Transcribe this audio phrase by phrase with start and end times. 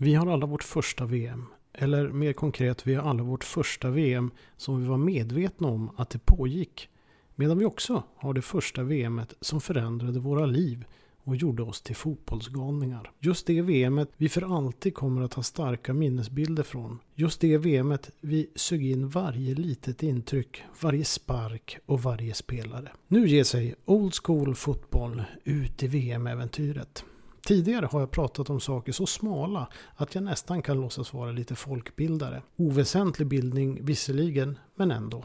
[0.00, 1.46] Vi har alla vårt första VM.
[1.72, 6.10] Eller mer konkret, vi har alla vårt första VM som vi var medvetna om att
[6.10, 6.88] det pågick.
[7.34, 10.84] Medan vi också har det första VMet som förändrade våra liv
[11.24, 13.10] och gjorde oss till fotbollsgalningar.
[13.18, 16.98] Just det VMet vi för alltid kommer att ha starka minnesbilder från.
[17.14, 22.92] Just det VMet vi sög in varje litet intryck, varje spark och varje spelare.
[23.08, 27.04] Nu ger sig Old School Fotboll ut i VM-äventyret.
[27.48, 31.54] Tidigare har jag pratat om saker så smala att jag nästan kan låtsas vara lite
[31.54, 32.42] folkbildare.
[32.56, 35.24] Oväsentlig bildning visserligen, men ändå.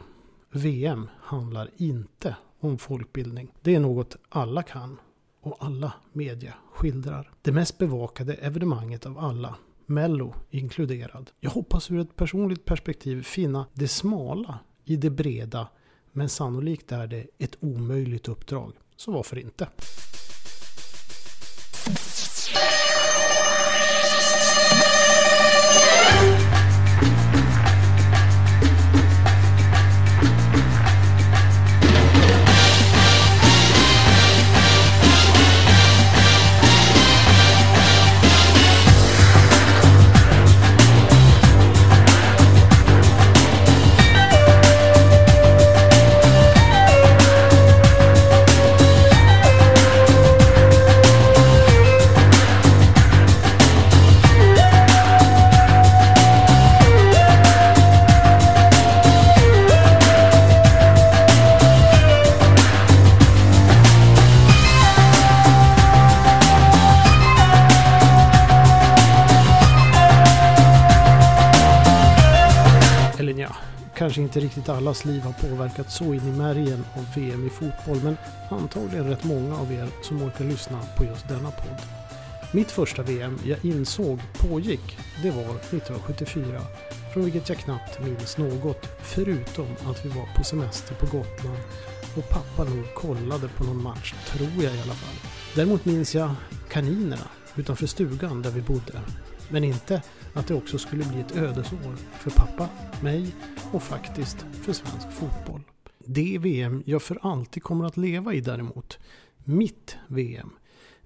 [0.50, 3.52] VM handlar inte om folkbildning.
[3.62, 4.96] Det är något alla kan
[5.40, 7.30] och alla media skildrar.
[7.42, 9.56] Det mest bevakade evenemanget av alla,
[9.86, 11.30] Mello inkluderad.
[11.40, 15.68] Jag hoppas ur ett personligt perspektiv finna det smala i det breda,
[16.12, 18.72] men sannolikt är det ett omöjligt uppdrag.
[18.96, 19.68] Så varför inte?
[74.64, 78.16] Inte allas liv har påverkats så in i märgen av VM i fotboll men
[78.50, 81.82] antagligen rätt många av er som orkar lyssna på just denna podd.
[82.52, 86.60] Mitt första VM jag insåg pågick, det var 1974
[87.12, 91.58] från vilket jag knappt minns något förutom att vi var på semester på Gotland
[92.16, 95.30] och pappa nog kollade på någon match, tror jag i alla fall.
[95.54, 96.34] Däremot minns jag
[96.68, 99.00] kaninerna utanför stugan där vi bodde.
[99.48, 100.02] Men inte
[100.34, 102.68] att det också skulle bli ett ödesår för pappa,
[103.02, 103.34] mig
[103.72, 105.60] och faktiskt för svensk fotboll.
[105.98, 108.98] Det VM jag för alltid kommer att leva i däremot,
[109.44, 110.50] mitt VM.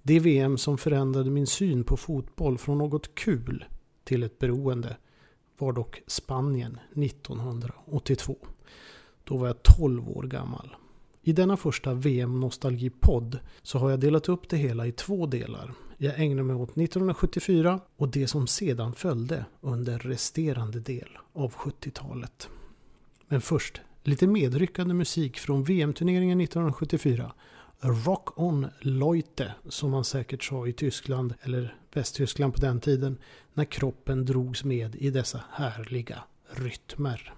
[0.02, 3.64] Det VM som förändrade min syn på fotboll från något kul
[4.04, 4.96] till ett beroende
[5.58, 8.36] var dock Spanien 1982.
[9.24, 10.76] Då var jag 12 år gammal.
[11.22, 15.74] I denna första VM-nostalgipodd så har jag delat upp det hela i två delar.
[16.00, 22.48] Jag ägnar mig åt 1974 och det som sedan följde under resterande del av 70-talet.
[23.28, 27.32] Men först lite medryckande musik från VM-turneringen 1974.
[27.80, 33.18] Rock on Leute som man säkert sa i Tyskland eller Västtyskland på den tiden
[33.54, 37.34] när kroppen drogs med i dessa härliga rytmer.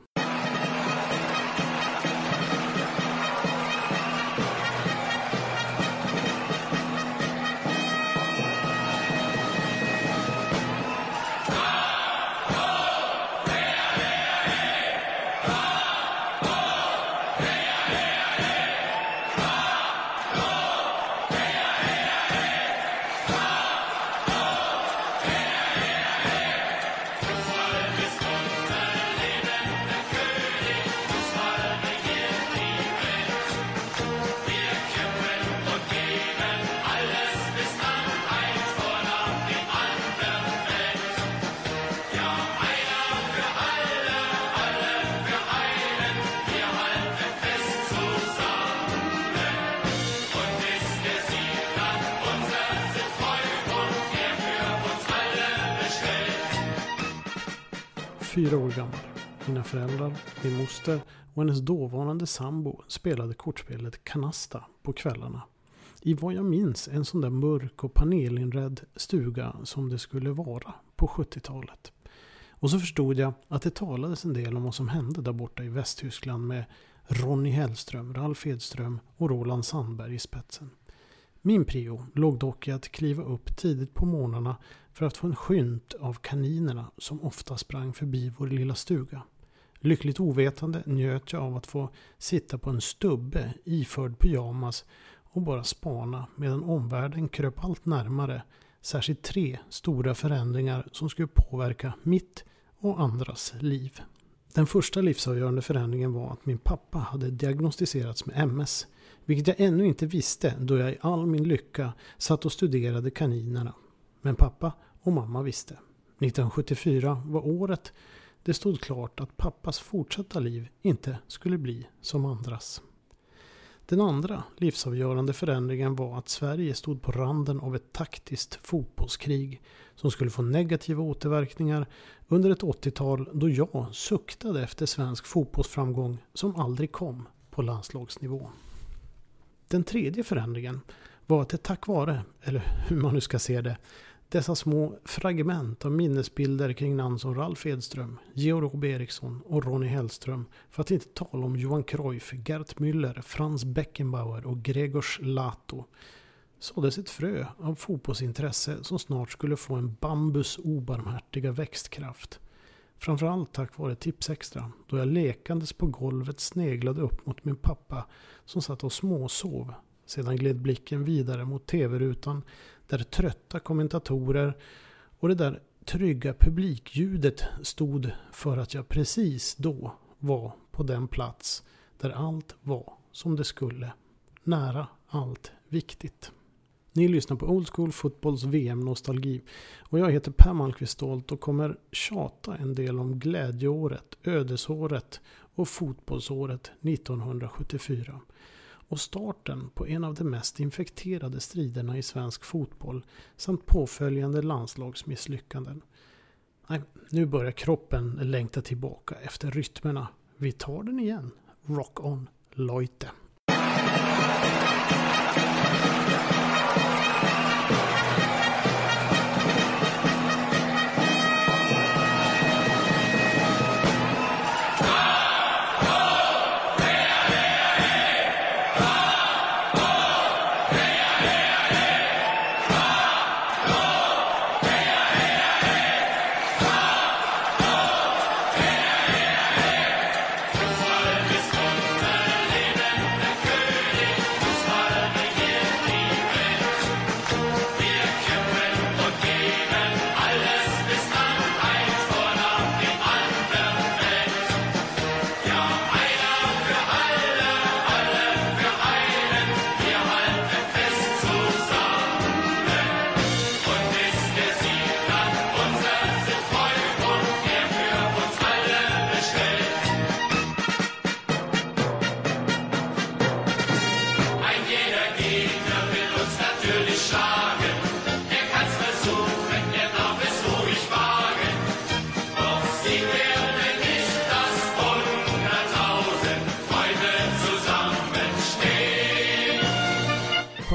[58.30, 58.98] Fyra år gammal.
[59.46, 60.12] Mina föräldrar,
[60.44, 61.00] min moster
[61.34, 65.42] och hennes dåvarande sambo spelade kortspelet Kanasta på kvällarna.
[66.02, 70.74] I vad jag minns en sån där mörk och panelinredd stuga som det skulle vara
[70.96, 71.92] på 70-talet.
[72.50, 75.64] Och så förstod jag att det talades en del om vad som hände där borta
[75.64, 76.64] i Västtyskland med
[77.06, 80.70] Ronny Hellström, Ralf Edström och Roland Sandberg i spetsen.
[81.42, 84.56] Min prio låg dock i att kliva upp tidigt på morgnarna
[84.92, 89.22] för att få en skymt av kaninerna som ofta sprang förbi vår lilla stuga.
[89.78, 94.84] Lyckligt ovetande njöt jag av att få sitta på en stubbe iförd pyjamas
[95.32, 98.42] och bara spana medan omvärlden kröp allt närmare.
[98.80, 102.44] Särskilt tre stora förändringar som skulle påverka mitt
[102.78, 104.00] och andras liv.
[104.54, 108.86] Den första livsavgörande förändringen var att min pappa hade diagnostiserats med MS.
[109.24, 113.74] Vilket jag ännu inte visste då jag i all min lycka satt och studerade kaninerna.
[114.20, 114.72] Men pappa
[115.02, 115.74] och mamma visste.
[115.74, 117.92] 1974 var året
[118.42, 122.82] det stod klart att pappas fortsatta liv inte skulle bli som andras.
[123.86, 129.62] Den andra livsavgörande förändringen var att Sverige stod på randen av ett taktiskt fotbollskrig
[129.94, 131.86] som skulle få negativa återverkningar
[132.28, 138.50] under ett 80-tal då jag suktade efter svensk fotbollsframgång som aldrig kom på landslagsnivå.
[139.68, 140.80] Den tredje förändringen
[141.26, 143.76] var att det tack vare, eller hur man nu ska se det,
[144.30, 149.86] dessa små fragment av minnesbilder kring namn som Ralf Edström, Georg Robbe Eriksson och Ronny
[149.86, 155.84] Hellström, för att inte tala om Johan Cruyff, Gert Müller, Franz Beckenbauer och Gregors Lato,
[156.58, 162.40] såddes ett frö av fotbollsintresse som snart skulle få en bambus obarmhärtiga växtkraft.
[162.98, 168.06] Framförallt tack vare Tipsextra, då jag lekandes på golvet sneglade upp mot min pappa
[168.44, 169.74] som satt och småsov.
[170.06, 172.42] Sedan gled blicken vidare mot tv-rutan
[172.90, 174.56] där trötta kommentatorer
[175.18, 181.62] och det där trygga publikljudet stod för att jag precis då var på den plats
[181.98, 183.92] där allt var som det skulle.
[184.44, 186.32] Nära allt viktigt.
[186.92, 189.42] Ni lyssnar på Old School Fotbolls VM-nostalgi
[189.80, 195.20] och jag heter Per Malmqvist Stolt och kommer tjata en del om glädjeåret, ödesåret
[195.54, 198.20] och fotbollsåret 1974
[198.90, 203.04] och starten på en av de mest infekterade striderna i svensk fotboll
[203.36, 205.82] samt påföljande landslagsmisslyckanden.
[206.66, 210.08] Nej, nu börjar kroppen längta tillbaka efter rytmerna.
[210.36, 211.30] Vi tar den igen.
[211.66, 213.10] Rock on, Leute!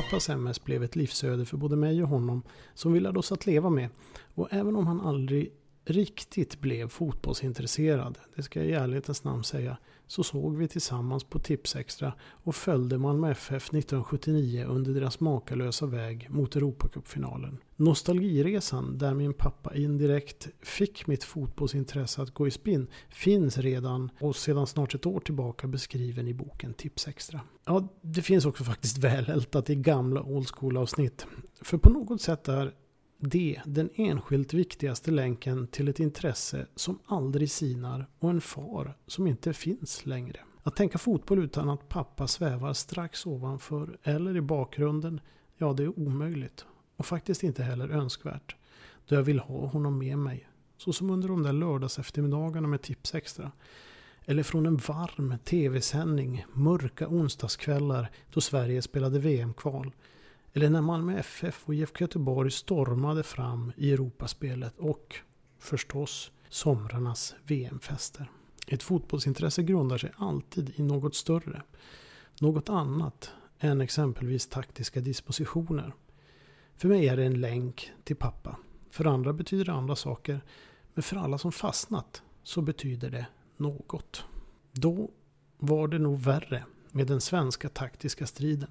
[0.05, 2.43] Pappas MS blev ett livsöde för både mig och honom
[2.73, 3.89] som vi lärde oss att leva med.
[4.35, 5.51] Och även om han aldrig
[5.85, 9.77] riktigt blev fotbollsintresserad, det ska jag i ärlighetens namn säga,
[10.07, 16.27] så såg vi tillsammans på Tipsextra och följde Malmö FF 1979 under deras makalösa väg
[16.29, 17.57] mot Europacupfinalen.
[17.75, 24.35] Nostalgiresan där min pappa indirekt fick mitt fotbollsintresse att gå i spinn finns redan och
[24.35, 27.41] sedan snart ett år tillbaka beskriven i boken Tipsextra.
[27.65, 31.25] Ja, det finns också faktiskt välältat i gamla old school avsnitt.
[31.61, 32.73] För på något sätt är
[33.17, 39.27] det den enskilt viktigaste länken till ett intresse som aldrig sinar och en far som
[39.27, 40.39] inte finns längre.
[40.63, 45.21] Att tänka fotboll utan att pappa svävar strax ovanför eller i bakgrunden,
[45.57, 46.65] ja det är omöjligt.
[46.95, 48.55] Och faktiskt inte heller önskvärt.
[49.07, 50.49] Då jag vill ha honom med mig.
[50.77, 53.51] Så som under de där lördagseftermiddagarna med Tips Extra.
[54.25, 59.91] Eller från en varm tv-sändning, mörka onsdagskvällar då Sverige spelade VM-kval.
[60.55, 65.15] Eller när Malmö FF och IFK Göteborg stormade fram i Europaspelet och
[65.59, 68.31] förstås somrarnas VM-fester.
[68.67, 71.61] Ett fotbollsintresse grundar sig alltid i något större.
[72.41, 75.93] Något annat än exempelvis taktiska dispositioner.
[76.77, 78.57] För mig är det en länk till pappa.
[78.89, 80.41] För andra betyder det andra saker.
[80.93, 84.25] Men för alla som fastnat så betyder det något.
[84.71, 85.11] Då
[85.57, 86.63] var det nog värre
[86.95, 88.69] med den svenska taktiska striden.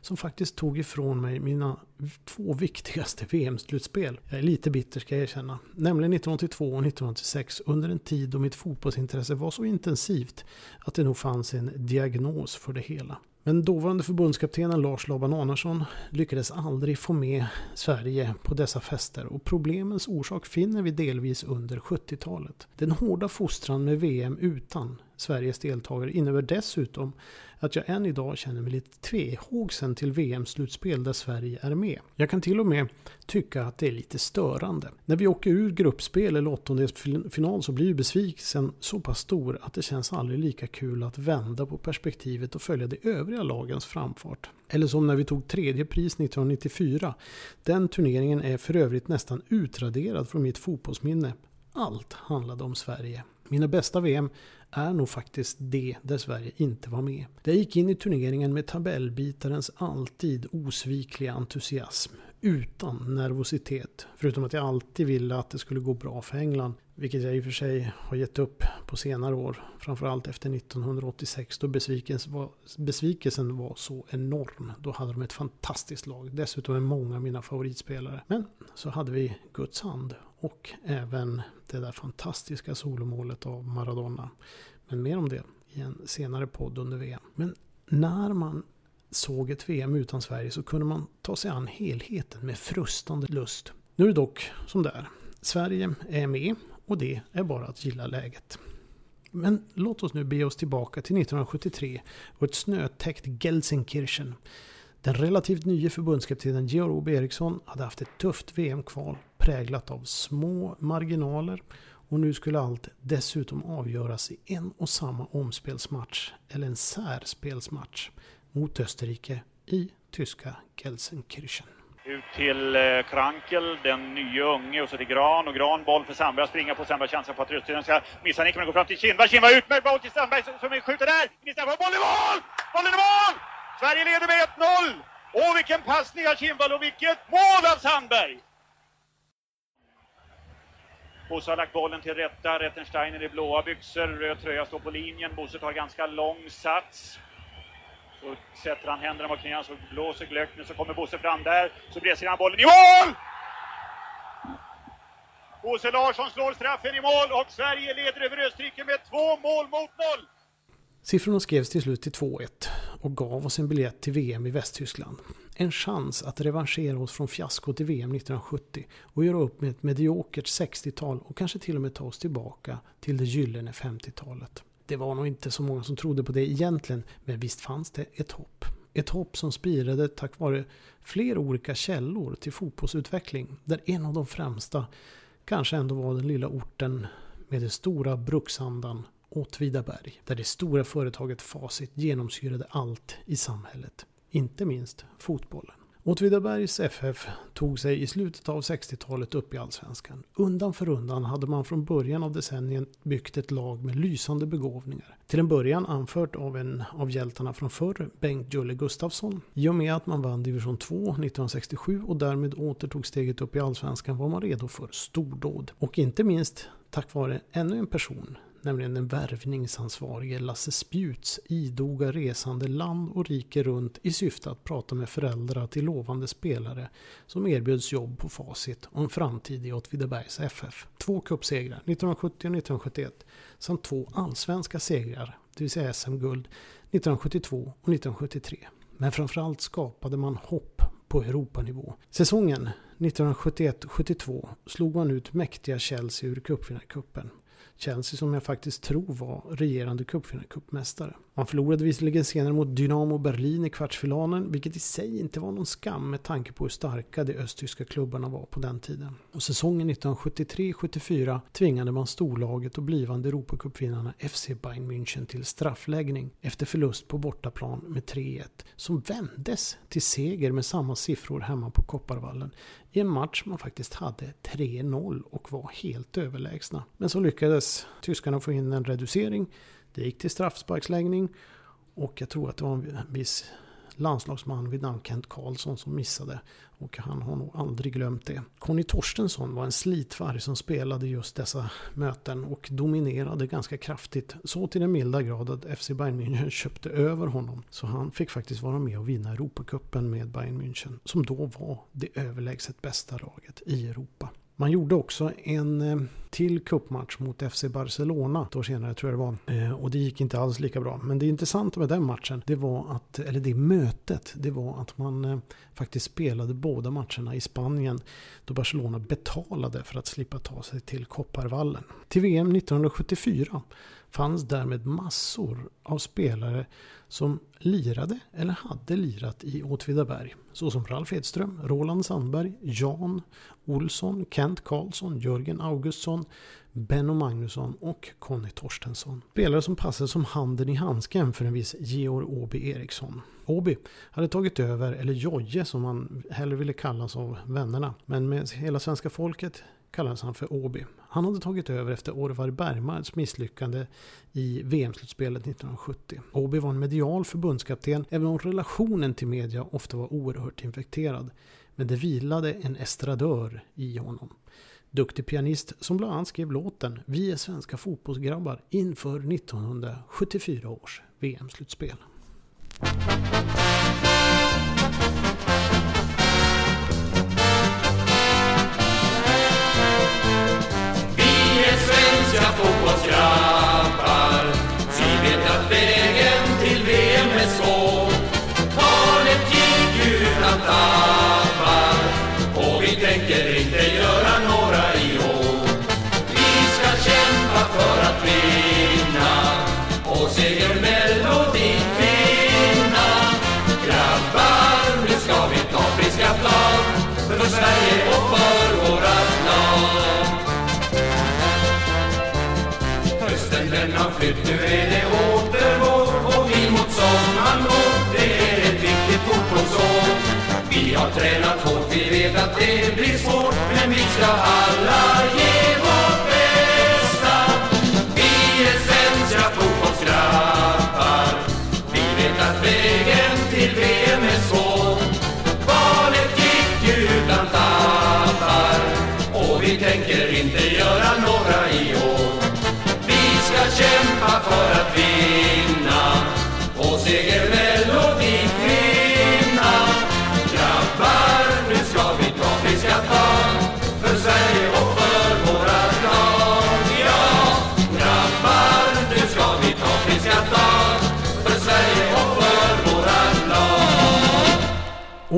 [0.00, 1.76] Som faktiskt tog ifrån mig mina
[2.24, 4.20] två viktigaste VM-slutspel.
[4.30, 5.58] Jag är lite bitter ska jag erkänna.
[5.74, 10.44] Nämligen 1982 och 1986 under en tid då mitt fotbollsintresse var så intensivt
[10.78, 13.18] att det nog fanns en diagnos för det hela.
[13.42, 19.44] Men dåvarande förbundskaptenen Lars Laban Arnarsson lyckades aldrig få med Sverige på dessa fester och
[19.44, 22.68] problemens orsak finner vi delvis under 70-talet.
[22.76, 27.12] Den hårda fostran med VM utan Sveriges deltagare innebär dessutom
[27.58, 32.00] att jag än idag känner mig lite tvehågsen till VM-slutspel där Sverige är med.
[32.16, 32.88] Jag kan till och med
[33.26, 34.90] tycka att det är lite störande.
[35.04, 39.82] När vi åker ur gruppspel eller åttondelsfinal så blir besvikelsen så pass stor att det
[39.82, 44.50] känns aldrig lika kul att vända på perspektivet och följa de övriga lagens framfart.
[44.68, 47.14] Eller som när vi tog tredje pris 1994.
[47.62, 51.32] Den turneringen är för övrigt nästan utraderad från mitt fotbollsminne.
[51.72, 53.24] Allt handlade om Sverige.
[53.48, 54.30] Mina bästa VM
[54.70, 57.24] är nog faktiskt det där Sverige inte var med.
[57.44, 62.12] Jag gick in i turneringen med tabellbitarens alltid osvikliga entusiasm.
[62.40, 64.06] Utan nervositet.
[64.16, 66.74] Förutom att jag alltid ville att det skulle gå bra för England.
[66.94, 69.64] Vilket jag i och för sig har gett upp på senare år.
[69.78, 74.72] Framförallt efter 1986 då besvikelsen var, besvikelsen var så enorm.
[74.80, 76.34] Då hade de ett fantastiskt lag.
[76.34, 78.22] Dessutom är många av mina favoritspelare.
[78.26, 84.30] Men så hade vi Guds hand och även det där fantastiska solomålet av Maradona.
[84.88, 87.20] Men mer om det i en senare podd under VM.
[87.34, 87.54] Men
[87.86, 88.62] när man
[89.10, 93.72] såg ett VM utan Sverige så kunde man ta sig an helheten med frustande lust.
[93.96, 95.08] Nu är det dock som det är.
[95.40, 96.54] Sverige är med
[96.86, 98.58] och det är bara att gilla läget.
[99.30, 102.02] Men låt oss nu be oss tillbaka till 1973
[102.38, 104.34] och ett snötäckt Gelsenkirchen.
[105.02, 110.76] Den relativt nya förbundskaptenen Georg Obe Eriksson hade haft ett tufft VM-kval präglat av små
[110.78, 111.62] marginaler
[112.08, 118.10] och nu skulle allt dessutom avgöras i en och samma omspelsmatch, eller en särspelsmatch,
[118.56, 121.66] mot Österrike i tyska Gelsenkirchen.
[122.04, 125.48] Ut till eh, Krankel, den nya unge, och så till Gran.
[125.48, 128.58] Och Gran boll för Sandberg, springa på Sandberg, chansen på att Röstheden ska missa nicken,
[128.58, 129.28] men går fram till Kindvall.
[129.28, 131.26] Kindvall ut med boll till Sandberg som skjuter där!
[131.82, 132.38] Boll i mål!
[132.74, 133.34] Bollen i mål!
[133.80, 135.02] Sverige leder med 1-0!
[135.34, 138.38] Åh, vilken passning av Kindvall och vilket mål av Sandberg!
[141.28, 142.58] Bosse har lagt bollen till rätta.
[142.58, 144.06] Rettensteiner i blåa byxor.
[144.06, 145.34] Röd tröja står på linjen.
[145.34, 147.18] Bosse tar ganska lång sats.
[148.20, 151.72] Så sätter han händerna mot knäna, så blåser Glöckner, så kommer Bosse fram där.
[151.90, 153.14] Så bräser han bollen i mål!
[155.62, 159.90] Bosse Larsson slår straffen i mål och Sverige leder över Österrike med två mål mot
[160.04, 160.26] noll.
[161.02, 162.46] Siffrorna skrevs till slut till 2-1
[163.00, 165.18] och gav oss en biljett till VM i Västtyskland.
[165.56, 169.82] En chans att revanschera oss från fiaskot i VM 1970 och göra upp med ett
[169.82, 174.64] mediokert 60-tal och kanske till och med ta oss tillbaka till det gyllene 50-talet.
[174.86, 178.06] Det var nog inte så många som trodde på det egentligen, men visst fanns det
[178.12, 178.64] ett hopp.
[178.94, 180.64] Ett hopp som spirade tack vare
[181.02, 184.86] flera olika källor till fotbollsutveckling, där en av de främsta
[185.44, 187.06] kanske ändå var den lilla orten
[187.48, 194.64] med den stora bruksandan Åtvidaberg, där det stora företaget Facit genomsyrade allt i samhället, inte
[194.64, 195.75] minst fotbollen.
[196.06, 200.22] Åtvidabergs FF tog sig i slutet av 60-talet upp i Allsvenskan.
[200.34, 205.18] Undan för undan hade man från början av decenniet byggt ett lag med lysande begåvningar.
[205.26, 209.40] Till en början anfört av en av hjältarna från förr, Bengt Julle Gustafsson.
[209.54, 213.60] I och med att man vann division 2 1967 och därmed återtog steget upp i
[213.60, 215.72] Allsvenskan var man redo för stordåd.
[215.78, 222.68] Och inte minst tack vare ännu en person, nämligen den värvningsansvarige Lasse Spjuts idoga resande
[222.68, 226.88] land och rike runt i syfte att prata med föräldrar till lovande spelare
[227.26, 230.86] som erbjöds jobb på Facit och en framtid i Åtvidabergs FF.
[230.98, 233.26] Två cupsegrar 1970 och 1971
[233.58, 236.48] samt två allsvenska segrar, det vill säga SM-guld
[236.90, 238.58] 1972 och 1973.
[238.96, 241.94] Men framförallt skapade man hopp på Europanivå.
[242.10, 242.68] Säsongen
[242.98, 247.30] 1971-72 slog man ut mäktiga Chelsea ur cupvinnarcupen.
[247.76, 250.04] Chelsea som jag faktiskt tror var regerande
[250.48, 251.14] cupmästare.
[251.38, 255.66] Man förlorade visserligen senare mot Dynamo Berlin i kvartsfinalen, vilket i sig inte var någon
[255.66, 259.14] skam med tanke på hur starka de östtyska klubbarna var på den tiden.
[259.32, 266.66] Och säsongen 1973-74 tvingade man storlaget och blivande Europacupvinnarna FC Bayern München till straffläggning efter
[266.66, 268.42] förlust på bortaplan med 3-1,
[268.76, 272.50] som vändes till seger med samma siffror hemma på Kopparvallen
[272.92, 276.84] i en match man faktiskt hade 3-0 och var helt överlägsna.
[276.96, 279.46] Men så lyckades tyskarna få in en reducering.
[279.96, 281.28] Det gick till straffsparksläggning
[281.94, 283.44] och jag tror att det var en viss
[283.94, 286.40] landslagsman vid namn Kent Karlsson som missade.
[286.78, 288.42] Och han har nog aldrig glömt det.
[288.58, 294.34] Conny Torstensson var en slitvarg som spelade just dessa möten och dominerade ganska kraftigt.
[294.44, 297.62] Så till den milda grad att FC Bayern München köpte över honom.
[297.70, 300.98] Så han fick faktiskt vara med och vinna Europacupen med Bayern München.
[301.04, 304.28] Som då var det överlägset bästa laget i Europa.
[304.56, 305.96] Man gjorde också en eh,
[306.30, 309.64] till cupmatch mot FC Barcelona ett år senare tror jag det var.
[309.64, 311.00] Eh, och det gick inte alls lika bra.
[311.02, 314.98] Men det intressanta med den matchen, det var att, eller det mötet, det var att
[314.98, 315.38] man eh,
[315.74, 318.00] faktiskt spelade båda matcherna i Spanien
[318.44, 321.84] då Barcelona betalade för att slippa ta sig till Kopparvallen.
[322.08, 323.62] Till VM 1974
[324.10, 326.66] fanns därmed massor av spelare
[327.08, 330.34] som lirade eller hade lirat i Åtvidaberg.
[330.52, 333.22] Såsom Ralf Edström, Roland Sandberg, Jan
[333.64, 336.24] Olsson, Kent Karlsson, Jörgen Augustsson,
[336.72, 339.22] Benno Magnusson och Conny Torstensson.
[339.30, 343.20] Spelare som passade som handen i handsken för en viss Georg Åby Eriksson.
[343.46, 343.76] Åby
[344.10, 347.94] hade tagit över, eller Jojje som han hellre ville kallas av vännerna.
[348.06, 350.84] Men med hela svenska folket kallades han för Åby.
[351.08, 353.86] Han hade tagit över efter Orvar Bergmarks misslyckande
[354.32, 356.20] i VM-slutspelet 1970.
[356.32, 361.30] Åby var en medial förbundskapten även om relationen till media ofta var oerhört infekterad.
[361.74, 364.30] Men det vilade en estradör i honom.
[364.90, 371.96] Duktig pianist som bland annat skrev låten Vi är svenska fotbollsgrabbar inför 1974 års VM-slutspel.
[381.16, 383.55] Vi är svenska fotbollsgrabbar
[421.26, 423.54] tränat hårt, vi vet att det blir svårt.
[423.74, 425.55] Men vi ska alla ge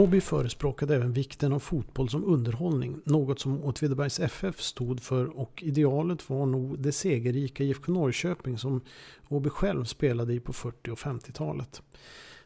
[0.09, 5.63] Åby förespråkade även vikten av fotboll som underhållning, något som Åtvidabergs FF stod för och
[5.63, 8.81] idealet var nog det segerrika IFK Norrköping som
[9.29, 11.83] Åby själv spelade i på 40 och 50-talet.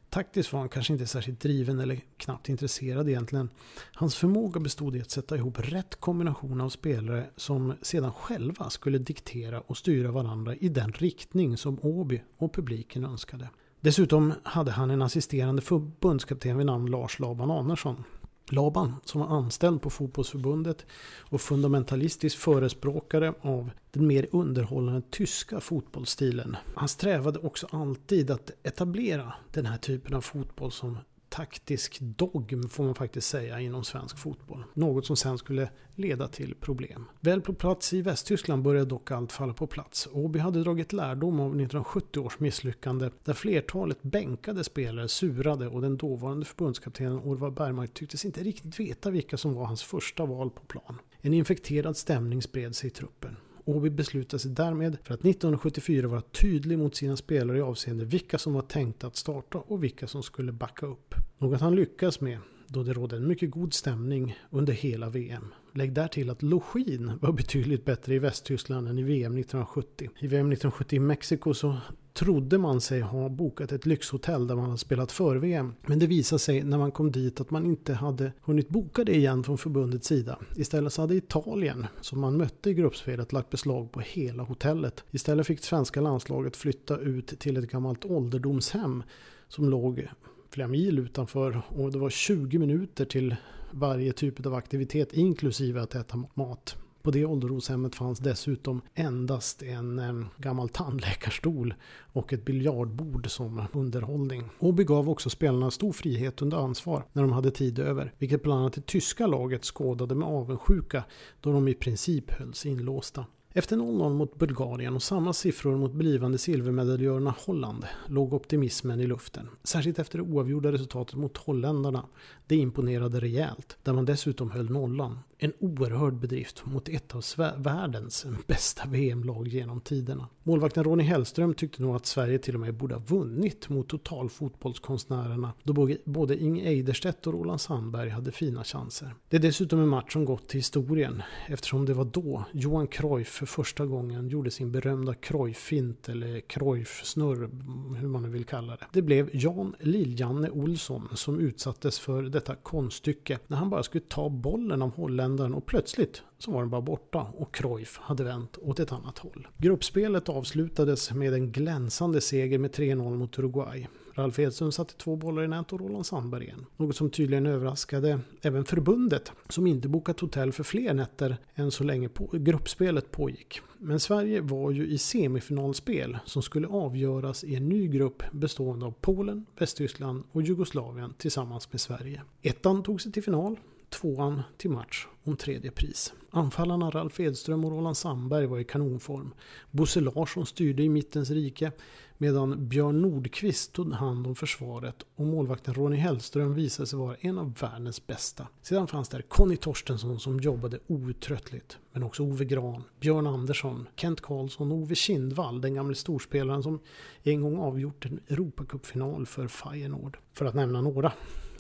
[0.09, 3.51] Taktiskt var han kanske inte särskilt driven eller knappt intresserad egentligen.
[3.93, 8.99] Hans förmåga bestod i att sätta ihop rätt kombination av spelare som sedan själva skulle
[8.99, 13.49] diktera och styra varandra i den riktning som Åby och publiken önskade.
[13.83, 18.05] Dessutom hade han en assisterande förbundskapten vid namn Lars Laban Andersson.
[18.51, 20.87] Laban, som var anställd på fotbollsförbundet
[21.21, 26.57] och fundamentalistisk förespråkare av den mer underhållande tyska fotbollsstilen.
[26.75, 30.99] Han strävade också alltid att etablera den här typen av fotboll som
[31.33, 34.65] taktisk dogm får man faktiskt säga inom svensk fotboll.
[34.75, 37.05] Något som sen skulle leda till problem.
[37.21, 40.09] Väl på plats i Västtyskland började dock allt falla på plats.
[40.13, 45.97] Åby hade dragit lärdom av 1970 års misslyckande där flertalet bänkade spelare surade och den
[45.97, 50.63] dåvarande förbundskaptenen Orvar Bergmark tycktes inte riktigt veta vilka som var hans första val på
[50.63, 50.99] plan.
[51.21, 53.37] En infekterad stämning spred sig i truppen.
[53.65, 58.39] Åby beslutade sig därmed för att 1974 vara tydlig mot sina spelare i avseende vilka
[58.39, 61.15] som var tänkta att starta och vilka som skulle backa upp.
[61.39, 65.55] Något han lyckas med då det rådde en mycket god stämning under hela VM.
[65.75, 70.11] Lägg där till att login var betydligt bättre i Västtyskland än i VM 1970.
[70.19, 71.77] I VM 1970 i Mexiko så
[72.23, 75.75] trodde man sig ha bokat ett lyxhotell där man hade spelat för-VM.
[75.87, 79.17] Men det visade sig när man kom dit att man inte hade hunnit boka det
[79.17, 80.39] igen från förbundets sida.
[80.57, 85.05] Istället så hade Italien, som man mötte i gruppspelet, lagt beslag på hela hotellet.
[85.11, 89.03] Istället fick svenska landslaget flytta ut till ett gammalt ålderdomshem
[89.49, 90.09] som låg
[90.51, 93.37] flera mil utanför och det var 20 minuter till
[93.71, 96.77] varje typ av aktivitet inklusive att äta mat.
[97.03, 104.45] På det ålderdomshemmet fanns dessutom endast en gammal tandläkarstol och ett biljardbord som underhållning.
[104.59, 108.61] Åby gav också spelarna stor frihet under ansvar när de hade tid över, vilket bland
[108.61, 111.05] annat det tyska laget skådade med avundsjuka
[111.41, 113.27] då de i princip hölls inlåsta.
[113.55, 119.49] Efter 0-0 mot Bulgarien och samma siffror mot blivande silvermedaljörerna Holland låg optimismen i luften.
[119.65, 122.07] Särskilt efter det oavgjorda resultatet mot holländarna.
[122.47, 125.19] Det imponerade rejält, där man dessutom höll nollan.
[125.45, 127.25] En oerhörd bedrift mot ett av
[127.57, 130.29] världens bästa VM-lag genom tiderna.
[130.43, 135.53] Målvakten Ronnie Hellström tyckte nog att Sverige till och med borde ha vunnit mot totalfotbollskonstnärerna
[135.63, 139.15] då både Inge Eiderstedt och Roland Sandberg hade fina chanser.
[139.29, 143.29] Det är dessutom en match som gått till historien eftersom det var då Johan Cruyff
[143.29, 147.51] för första gången gjorde sin berömda Cruyff-fint eller Cruyff-snurr,
[147.97, 148.87] hur man nu vill kalla det.
[148.93, 154.29] Det blev Jan Lill-Janne Olsson som utsattes för detta konststycke när han bara skulle ta
[154.29, 154.93] bollen av
[155.33, 159.19] kalendern och plötsligt så var den bara borta och Cruyff hade vänt åt ett annat
[159.19, 159.49] håll.
[159.59, 163.89] Gruppspelet avslutades med en glänsande seger med 3-0 mot Uruguay.
[164.15, 166.67] Ralf Edström satte två bollar i nät och Roland Sandberg en.
[166.77, 171.85] Något som tydligen överraskade även förbundet som inte bokat hotell för fler nätter än så
[171.85, 173.61] länge på gruppspelet pågick.
[173.79, 178.95] Men Sverige var ju i semifinalspel som skulle avgöras i en ny grupp bestående av
[179.01, 182.23] Polen, Västtyskland och Jugoslavien tillsammans med Sverige.
[182.43, 183.57] Ettan tog sig till final
[183.93, 186.13] tvåan till match om tredje pris.
[186.31, 189.35] Anfallarna Ralf Edström och Roland Sandberg var i kanonform.
[189.71, 191.73] Bosse Larsson styrde i mittens rike
[192.19, 197.39] medan Björn Nordqvist tog hand om försvaret och målvakten Ronny Hellström visade sig vara en
[197.39, 198.47] av världens bästa.
[198.63, 204.21] Sedan fanns där Conny Torstensson som jobbade outtröttligt, men också Ove Gran, Björn Andersson, Kent
[204.21, 206.81] Karlsson och Ove Kindvall, den gamle storspelaren som
[207.23, 210.19] en gång avgjort en Europacupfinal för Feyenoord.
[210.33, 211.13] För att nämna några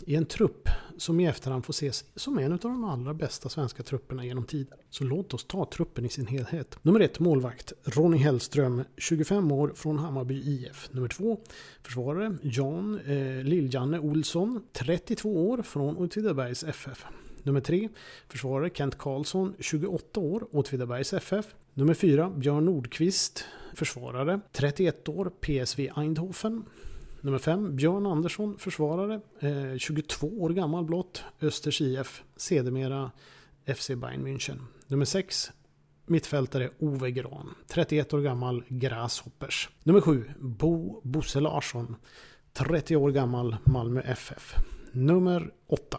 [0.06, 3.82] i en trupp som i efterhand får ses som en av de allra bästa svenska
[3.82, 4.78] trupperna genom tiden.
[4.90, 6.78] Så låt oss ta truppen i sin helhet.
[6.82, 10.88] Nummer ett målvakt Ronny Hellström, 25 år från Hammarby IF.
[10.92, 11.40] Nummer två
[11.82, 17.06] försvarare Jan eh, Lill-Janne Olsson, 32 år från Åtvidabergs FF.
[17.42, 17.88] Nummer tre
[18.28, 21.46] försvarare Kent Karlsson, 28 år, Åtvidabergs FF.
[21.74, 26.64] Nummer fyra Björn Nordqvist, försvarare, 31 år, PSV Eindhoven.
[27.24, 29.20] Nummer 5, Björn Andersson, försvarare.
[29.40, 31.24] Eh, 22 år gammal blott.
[31.40, 32.22] Östers IF.
[32.36, 33.10] Sedermera
[33.66, 34.58] FC Bayern München.
[34.86, 35.50] Nummer 6,
[36.06, 37.54] mittfältare Ove Gran.
[37.68, 39.68] 31 år gammal, Grasshoppers.
[39.84, 41.96] Nummer 7, Bo Bosse Larsson.
[42.52, 44.54] 30 år gammal, Malmö FF.
[44.92, 45.98] Nummer 8,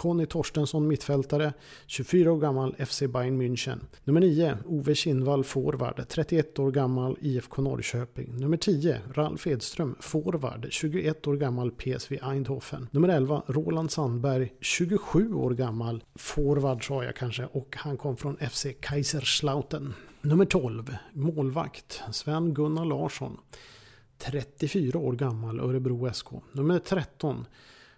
[0.00, 1.52] Conny Torstensson mittfältare,
[1.86, 3.80] 24 år gammal FC Bayern München.
[4.04, 8.36] Nummer 9, Ove Kinnvall forward, 31 år gammal IFK Norrköping.
[8.36, 12.88] Nummer 10, Ralf Edström forward, 21 år gammal PSV Eindhoven.
[12.90, 18.36] Nummer 11, Roland Sandberg, 27 år gammal forward sa jag kanske och han kom från
[18.36, 19.94] FC Kaiserslautern.
[20.20, 23.36] Nummer 12, målvakt Sven-Gunnar Larsson.
[24.18, 26.26] 34 år gammal Örebro SK.
[26.52, 27.46] Nummer 13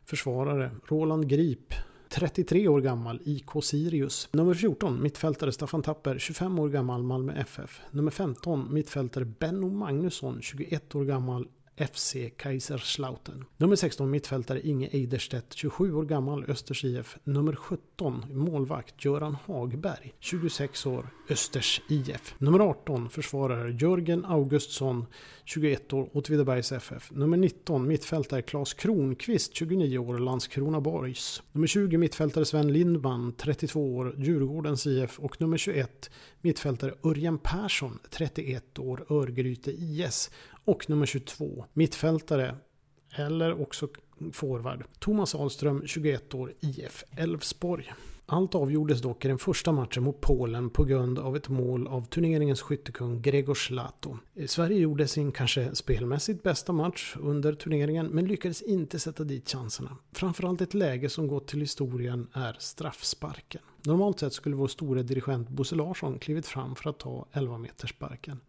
[0.04, 1.74] försvarare Roland Grip
[2.12, 4.28] 33 år gammal, IK Sirius.
[4.32, 7.80] Nummer 14, mittfältare Staffan Tapper, 25 år gammal, Malmö FF.
[7.90, 11.46] Nummer 15, mittfältare Benno Magnusson, 21 år gammal,
[11.76, 13.44] FC Kaiserslautern.
[13.56, 17.18] Nummer 16 mittfältare Inge Eiderstedt, 27 år gammal, Östers IF.
[17.24, 22.34] Nummer 17 målvakt Göran Hagberg, 26 år, Östers IF.
[22.38, 25.06] Nummer 18 försvarare Jörgen Augustsson,
[25.44, 27.10] 21 år, Åtvidabergs FF.
[27.10, 31.42] Nummer 19 mittfältare Claes Kronqvist, 29 år, Landskrona Borgs.
[31.52, 35.18] Nummer 20 mittfältare Sven Lindman, 32 år, Djurgårdens IF.
[35.18, 40.30] Och nummer 21 mittfältare Örjan Persson, 31 år, Örgryte IS.
[40.64, 42.56] Och nummer 22, mittfältare
[43.16, 43.88] eller också
[44.32, 44.84] forward.
[44.98, 47.92] Thomas Ahlström, 21 år, IF Elfsborg.
[48.26, 52.04] Allt avgjordes dock i den första matchen mot Polen på grund av ett mål av
[52.04, 54.18] turneringens skyttekung Gregor Zlato.
[54.34, 59.50] Eh, Sverige gjorde sin kanske spelmässigt bästa match under turneringen men lyckades inte sätta dit
[59.50, 59.96] chanserna.
[60.12, 63.62] Framförallt ett läge som gått till historien är straffsparken.
[63.86, 68.40] Normalt sett skulle vår store dirigent Bosse Larsson klivit fram för att ta 11 metersparken.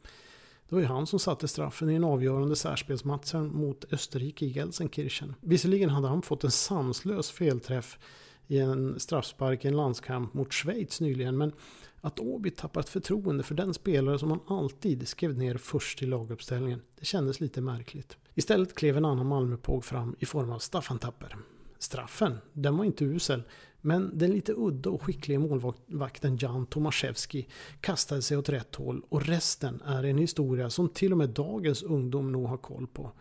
[0.74, 5.36] Det var ju han som satte straffen i en avgörande särspelsmatch mot Österrike i Gelsenkirchen.
[5.42, 8.00] Visserligen hade han fått en sanslös felträff
[8.48, 11.38] i en straffspark i en landskamp mot Schweiz nyligen.
[11.38, 11.52] Men
[12.02, 16.82] att Åby tappat förtroende för den spelare som man alltid skrev ner först i laguppställningen,
[17.00, 18.18] det kändes lite märkligt.
[18.34, 21.38] Istället klev en annan Malmöpåg fram i form av Staffan Tapper.
[21.80, 23.44] Straffen, den var inte usel,
[23.86, 27.48] men den lite udda och skickliga målvakten Jan Tomaszewski
[27.82, 31.84] kastade sig åt rätt håll och resten är en historia som till och med dagens
[31.84, 33.12] ungdom nog har koll på.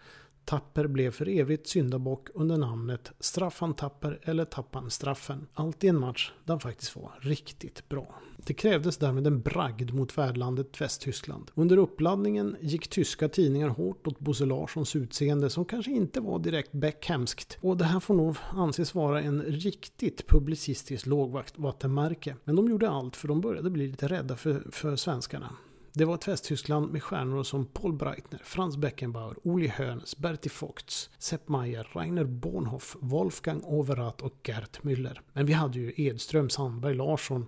[0.44, 5.46] Tapper blev för evigt syndabock under namnet Straffan Tapper eller Tappan Straffen.
[5.54, 8.14] Allt i en match där han faktiskt var riktigt bra.
[8.36, 11.50] Det krävdes därmed en bragd mot värdlandet Västtyskland.
[11.54, 16.72] Under uppladdningen gick tyska tidningar hårt åt Bosse Larssons utseende som kanske inte var direkt
[16.72, 17.58] Beckhamskt.
[17.60, 22.36] Och det här får nog anses vara en riktigt publicistiskt lågvattenmärke.
[22.44, 25.56] Men de gjorde allt för de började bli lite rädda för, för svenskarna.
[25.94, 31.10] Det var ett Västtyskland med stjärnor som Paul Breitner, Franz Beckenbauer, Uli Hoeneß, Bertie Vogts,
[31.18, 35.20] Sepp Maier, Rainer Bornhoff, Wolfgang Overath och Gert Müller.
[35.32, 37.46] Men vi hade ju Edström, Sandberg, Larsson,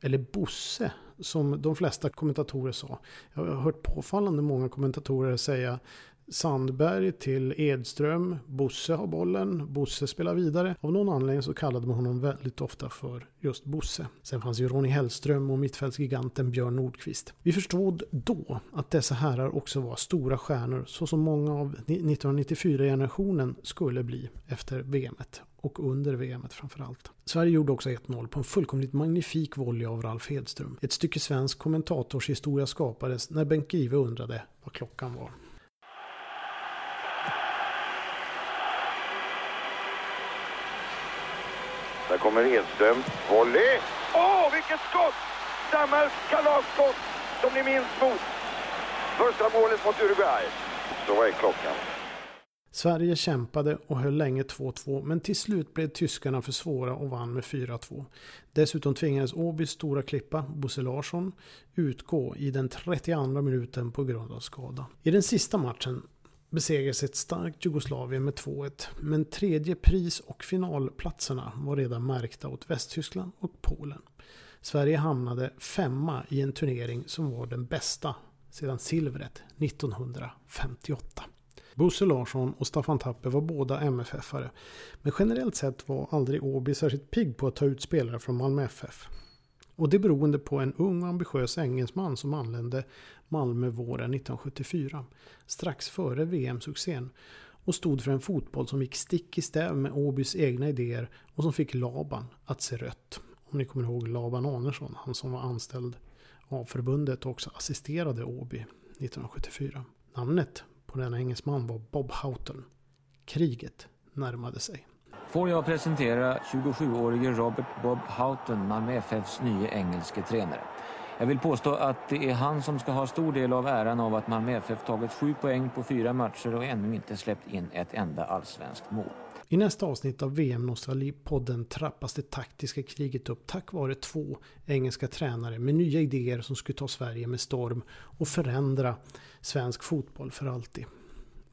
[0.00, 3.00] eller Bosse som de flesta kommentatorer sa.
[3.34, 5.78] Jag har hört påfallande många kommentatorer säga
[6.28, 8.36] Sandberg till Edström.
[8.46, 9.72] Bosse har bollen.
[9.72, 10.76] Bosse spelar vidare.
[10.80, 14.06] Av någon anledning så kallade man honom väldigt ofta för just Bosse.
[14.22, 17.32] Sen fanns ju Ronny Hellström och mittfältsgiganten Björn Nordqvist.
[17.42, 23.54] Vi förstod då att dessa herrar också var stora stjärnor så som många av 1994-generationen
[23.62, 27.10] skulle bli efter VMet och under VMet framförallt.
[27.24, 30.78] Sverige gjorde också 1-0 på en fullkomligt magnifik volley av Ralf Hedström.
[30.80, 35.30] Ett stycke svensk kommentatorshistoria skapades när Bengt Grive undrade vad klockan var.
[42.14, 42.96] Där kommer Edström.
[43.30, 43.78] Volley!
[44.14, 45.18] Åh, vilket skott!
[45.72, 47.00] Dammars kalasskott
[47.40, 48.20] som ni minns mot
[49.18, 50.44] första målet mot Uruguay.
[51.06, 51.72] Så vad är klockan?
[52.70, 57.32] Sverige kämpade och höll länge 2-2 men till slut blev tyskarna för svåra och vann
[57.32, 58.04] med 4-2.
[58.52, 61.32] Dessutom tvingades Åbys stora klippa, Bosse Larsson,
[61.74, 64.86] utgå i den 32 minuten på grund av skada.
[65.02, 66.02] I den sista matchen
[66.54, 68.86] besegrades ett starkt Jugoslavien med 2-1.
[69.00, 74.02] Men tredje pris och finalplatserna var redan märkta åt Västtyskland och Polen.
[74.60, 78.14] Sverige hamnade femma i en turnering som var den bästa
[78.50, 81.24] sedan silvret 1958.
[81.74, 84.50] Bosse Larsson och Staffan Tapper var båda MFF-are.
[85.02, 88.64] Men generellt sett var aldrig Åby särskilt pigg på att ta ut spelare från Malmö
[88.64, 89.08] FF.
[89.76, 92.84] Och det beroende på en ung och ambitiös engelsman som anlände
[93.28, 95.04] Malmö våren 1974,
[95.46, 97.10] strax före VM-succén
[97.64, 101.42] och stod för en fotboll som gick stick i stäv med Åbys egna idéer och
[101.42, 103.20] som fick Laban att se rött.
[103.50, 105.96] Om ni kommer ihåg Laban Arnesson, han som var anställd
[106.48, 109.84] av förbundet och också assisterade Åby 1974.
[110.16, 112.64] Namnet på denna engelsman var Bob Houghton.
[113.24, 114.86] Kriget närmade sig.
[115.34, 120.60] Får jag presentera 27-årige Robert Bob Houghton, Malmö FFs nye engelske tränare.
[121.18, 124.14] Jag vill påstå att det är han som ska ha stor del av äran av
[124.14, 127.88] att Malmö FF tagit sju poäng på fyra matcher och ännu inte släppt in ett
[127.94, 129.10] enda allsvenskt mål.
[129.48, 135.08] I nästa avsnitt av VM Nostalgi-podden trappas det taktiska kriget upp tack vare två engelska
[135.08, 137.82] tränare med nya idéer som skulle ta Sverige med storm
[138.18, 138.96] och förändra
[139.40, 140.84] svensk fotboll för alltid.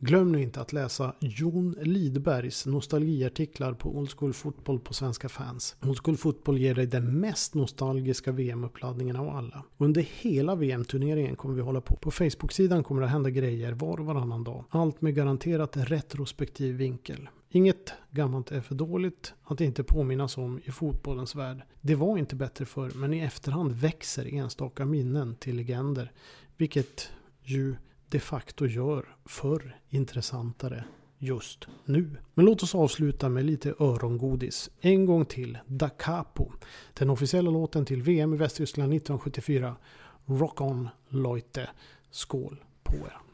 [0.04, 5.76] Glöm nu inte att läsa Jon Lidbergs nostalgiartiklar på Old School Fotboll på Svenska fans.
[5.82, 9.64] Old School Fotboll ger dig den mest nostalgiska VM-uppladdningen av alla.
[9.78, 11.96] Under hela VM-turneringen kommer vi hålla på.
[11.96, 14.66] På Facebook-sidan kommer det att hända grejer var och varannan dag.
[14.70, 17.30] Allt med garanterat retrospektiv vinkel.
[17.50, 21.62] Inget gammalt är för dåligt att inte påminnas om i fotbollens värld.
[21.82, 26.12] Det var inte bättre förr, men i efterhand växer enstaka minnen till legender.
[26.58, 27.10] Vilket
[27.44, 27.76] ju
[28.12, 30.84] de facto gör förr intressantare
[31.18, 32.18] just nu.
[32.34, 34.70] Men låt oss avsluta med lite örongodis.
[34.82, 36.52] En gång till, Da Capo.
[36.94, 39.76] Den officiella låten till VM i Västtyskland 1974.
[40.26, 41.70] Rock on Leute.
[42.12, 43.31] Skål på er.